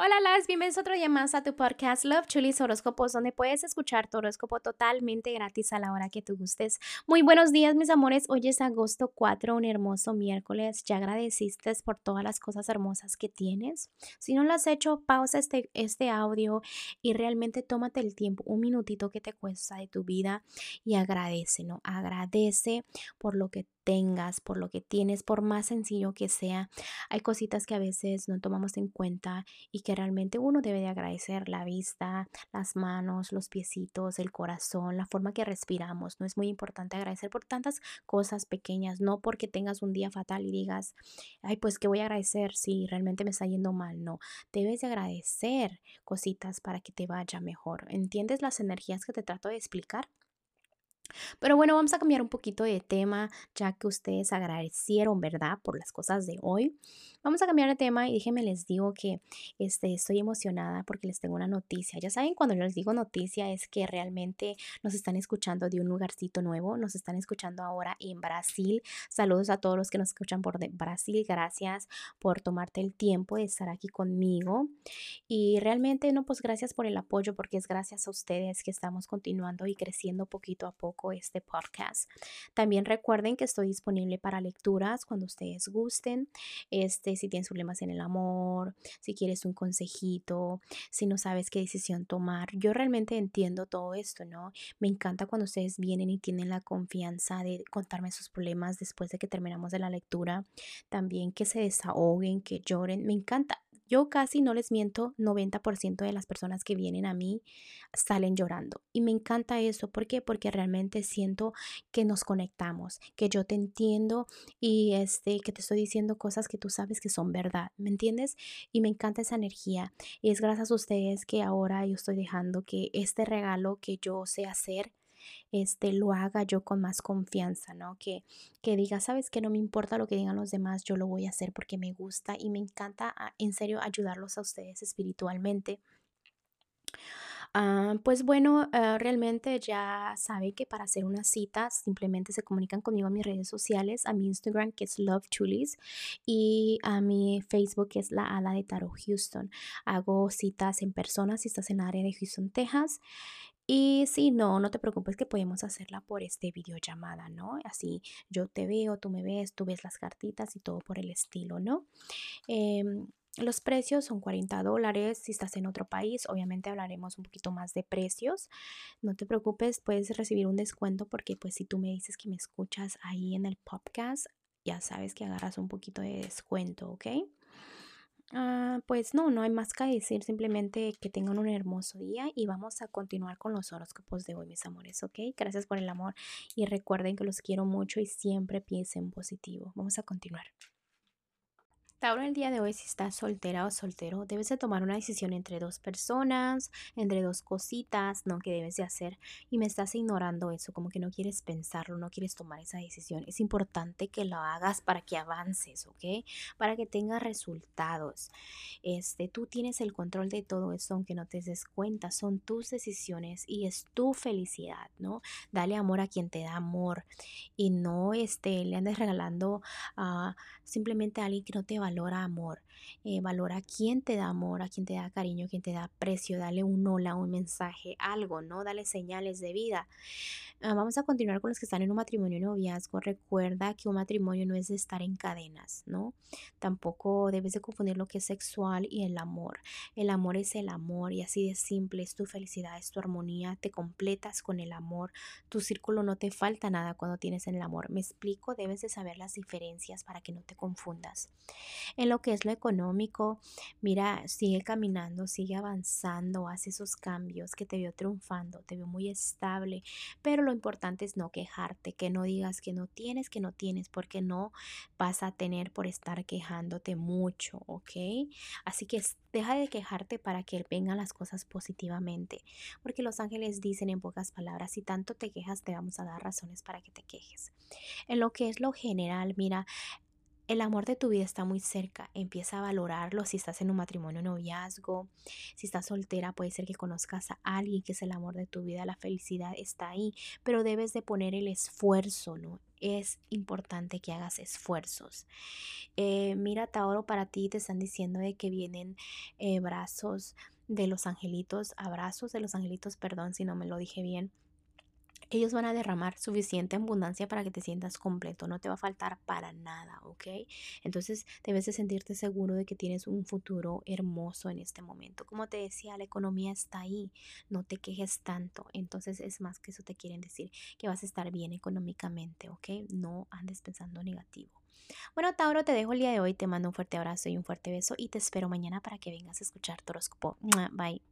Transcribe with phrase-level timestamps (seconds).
[0.00, 4.08] Hola, las bienvenidos otro día más a tu podcast Love Chulis Horóscopos, donde puedes escuchar
[4.08, 6.78] tu horóscopo totalmente gratis a la hora que tú gustes.
[7.08, 8.26] Muy buenos días, mis amores.
[8.28, 10.84] Hoy es agosto 4, un hermoso miércoles.
[10.84, 13.90] ¿Ya agradeciste por todas las cosas hermosas que tienes?
[14.20, 16.62] Si no lo has hecho, pausa este, este audio
[17.02, 20.44] y realmente tómate el tiempo, un minutito que te cuesta de tu vida
[20.84, 21.80] y agradece, ¿no?
[21.82, 22.84] Agradece
[23.18, 26.68] por lo que tengas, por lo que tienes, por más sencillo que sea.
[27.08, 30.88] Hay cositas que a veces no tomamos en cuenta y que realmente uno debe de
[30.88, 36.20] agradecer la vista, las manos, los piecitos, el corazón, la forma que respiramos.
[36.20, 40.44] No es muy importante agradecer por tantas cosas pequeñas, no porque tengas un día fatal
[40.44, 40.94] y digas,
[41.40, 44.04] ay, pues que voy a agradecer si realmente me está yendo mal.
[44.04, 44.18] No,
[44.52, 47.86] debes de agradecer cositas para que te vaya mejor.
[47.88, 50.10] ¿Entiendes las energías que te trato de explicar?
[51.38, 55.58] Pero bueno, vamos a cambiar un poquito de tema, ya que ustedes agradecieron, ¿verdad?
[55.62, 56.76] Por las cosas de hoy.
[57.22, 59.20] Vamos a cambiar de tema y déjenme les digo que
[59.58, 61.98] este, estoy emocionada porque les tengo una noticia.
[62.00, 65.88] Ya saben, cuando yo les digo noticia es que realmente nos están escuchando de un
[65.88, 66.76] lugarcito nuevo.
[66.76, 68.82] Nos están escuchando ahora en Brasil.
[69.08, 71.24] Saludos a todos los que nos escuchan por Brasil.
[71.28, 74.68] Gracias por tomarte el tiempo de estar aquí conmigo.
[75.26, 79.06] Y realmente, no, pues gracias por el apoyo porque es gracias a ustedes que estamos
[79.06, 82.10] continuando y creciendo poquito a poco este podcast.
[82.54, 86.28] También recuerden que estoy disponible para lecturas cuando ustedes gusten.
[86.70, 91.60] Este, si tienes problemas en el amor, si quieres un consejito, si no sabes qué
[91.60, 92.48] decisión tomar.
[92.52, 94.52] Yo realmente entiendo todo esto, ¿no?
[94.78, 99.18] Me encanta cuando ustedes vienen y tienen la confianza de contarme sus problemas después de
[99.18, 100.44] que terminamos de la lectura.
[100.88, 103.04] También que se desahoguen, que lloren.
[103.06, 103.62] Me encanta.
[103.88, 107.42] Yo casi no les miento, 90% de las personas que vienen a mí
[107.94, 108.82] salen llorando.
[108.92, 109.90] Y me encanta eso.
[109.90, 110.20] ¿Por qué?
[110.20, 111.54] Porque realmente siento
[111.90, 114.26] que nos conectamos, que yo te entiendo
[114.60, 117.72] y este, que te estoy diciendo cosas que tú sabes que son verdad.
[117.78, 118.36] ¿Me entiendes?
[118.72, 119.94] Y me encanta esa energía.
[120.20, 124.26] Y es gracias a ustedes que ahora yo estoy dejando que este regalo que yo
[124.26, 124.92] sé hacer
[125.52, 127.96] este, lo haga yo con más confianza, ¿no?
[127.98, 128.24] Que,
[128.62, 131.26] que diga, sabes que no me importa lo que digan los demás, yo lo voy
[131.26, 135.80] a hacer porque me gusta y me encanta ah, en serio ayudarlos a ustedes espiritualmente.
[137.54, 142.82] Ah, pues bueno, ah, realmente ya saben que para hacer una cita simplemente se comunican
[142.82, 145.26] conmigo a mis redes sociales, a mi Instagram que es Love
[146.26, 149.50] y a mi Facebook que es La Ala de Taro Houston.
[149.86, 153.00] Hago citas en persona si estás en el área de Houston, Texas.
[153.70, 157.58] Y si no, no te preocupes que podemos hacerla por este videollamada, ¿no?
[157.64, 161.10] Así yo te veo, tú me ves, tú ves las cartitas y todo por el
[161.10, 161.84] estilo, ¿no?
[162.46, 165.18] Em, los precios son 40 dólares.
[165.18, 168.48] Si estás en otro país, obviamente hablaremos un poquito más de precios.
[169.02, 172.36] No te preocupes, puedes recibir un descuento porque pues si tú me dices que me
[172.36, 174.28] escuchas ahí en el podcast,
[174.64, 177.06] ya sabes que agarras un poquito de descuento, ¿ok?
[178.32, 182.46] Ah, pues no, no hay más que decir, simplemente que tengan un hermoso día y
[182.46, 185.18] vamos a continuar con los horóscopos de hoy, mis amores, ¿ok?
[185.36, 186.14] Gracias por el amor
[186.54, 189.72] y recuerden que los quiero mucho y siempre piensen positivo.
[189.74, 190.44] Vamos a continuar.
[192.00, 195.32] Tauro, el día de hoy, si estás soltera o soltero, debes de tomar una decisión
[195.32, 198.38] entre dos personas, entre dos cositas, ¿no?
[198.38, 199.18] Que debes de hacer
[199.50, 203.24] y me estás ignorando eso, como que no quieres pensarlo, no quieres tomar esa decisión.
[203.26, 206.24] Es importante que lo hagas para que avances, ¿ok?
[206.56, 208.30] Para que tengas resultados.
[208.84, 212.70] Este, tú tienes el control de todo eso, aunque no te des cuenta, son tus
[212.70, 215.20] decisiones y es tu felicidad, ¿no?
[215.50, 217.06] Dale amor a quien te da amor
[217.56, 219.62] y no este, le andes regalando
[219.96, 222.60] a simplemente a alguien que no te valora amor.
[223.04, 225.72] Eh, valora a quien te da amor, a quien te da cariño, a quien te
[225.72, 226.38] da aprecio.
[226.38, 228.64] Dale un hola, un mensaje, algo, ¿no?
[228.64, 229.88] Dale señales de vida.
[230.60, 232.98] Ah, vamos a continuar con los que están en un matrimonio noviazgo.
[232.98, 236.14] Recuerda que un matrimonio no es de estar en cadenas, ¿no?
[236.58, 239.60] Tampoco debes de confundir lo que es sexual y el amor.
[239.94, 243.56] El amor es el amor y así de simple es tu felicidad, es tu armonía.
[243.60, 245.12] Te completas con el amor.
[245.48, 247.88] Tu círculo no te falta nada cuando tienes el amor.
[247.88, 251.30] Me explico, debes de saber las diferencias para que no te confundas.
[251.96, 253.40] En lo que es lo económico,
[253.80, 259.08] mira, sigue caminando, sigue avanzando, hace esos cambios que te veo triunfando, te veo muy
[259.08, 259.82] estable,
[260.22, 263.88] pero lo importante es no quejarte, que no digas que no tienes, que no tienes,
[263.88, 264.52] porque no
[264.98, 267.90] vas a tener por estar quejándote mucho, ¿ok?
[268.64, 272.42] Así que deja de quejarte para que vengan las cosas positivamente,
[272.82, 276.22] porque los ángeles dicen en pocas palabras, si tanto te quejas, te vamos a dar
[276.22, 277.52] razones para que te quejes.
[278.06, 279.66] En lo que es lo general, mira,
[280.48, 282.10] el amor de tu vida está muy cerca.
[282.14, 285.08] Empieza a valorarlo si estás en un matrimonio noviazgo.
[285.54, 288.62] Si estás soltera, puede ser que conozcas a alguien que es el amor de tu
[288.62, 288.86] vida.
[288.86, 292.60] La felicidad está ahí, pero debes de poner el esfuerzo, ¿no?
[292.80, 295.26] es importante que hagas esfuerzos.
[295.96, 298.96] Eh, mira, Tauro, para ti te están diciendo de que vienen
[299.38, 300.36] eh, brazos
[300.68, 304.30] de los angelitos, abrazos de los angelitos, perdón si no me lo dije bien
[305.30, 308.78] ellos van a derramar suficiente abundancia para que te sientas completo, no te va a
[308.78, 310.26] faltar para nada, ¿ok?
[310.82, 315.24] Entonces debes de sentirte seguro de que tienes un futuro hermoso en este momento.
[315.24, 317.10] Como te decía, la economía está ahí,
[317.48, 318.66] no te quejes tanto.
[318.72, 322.68] Entonces es más que eso te quieren decir, que vas a estar bien económicamente, ¿ok?
[322.90, 324.50] No andes pensando negativo.
[325.14, 327.44] Bueno, Tauro, te dejo el día de hoy, te mando un fuerte abrazo y un
[327.44, 330.36] fuerte beso y te espero mañana para que vengas a escuchar tu horóscopo.
[330.72, 331.02] Bye.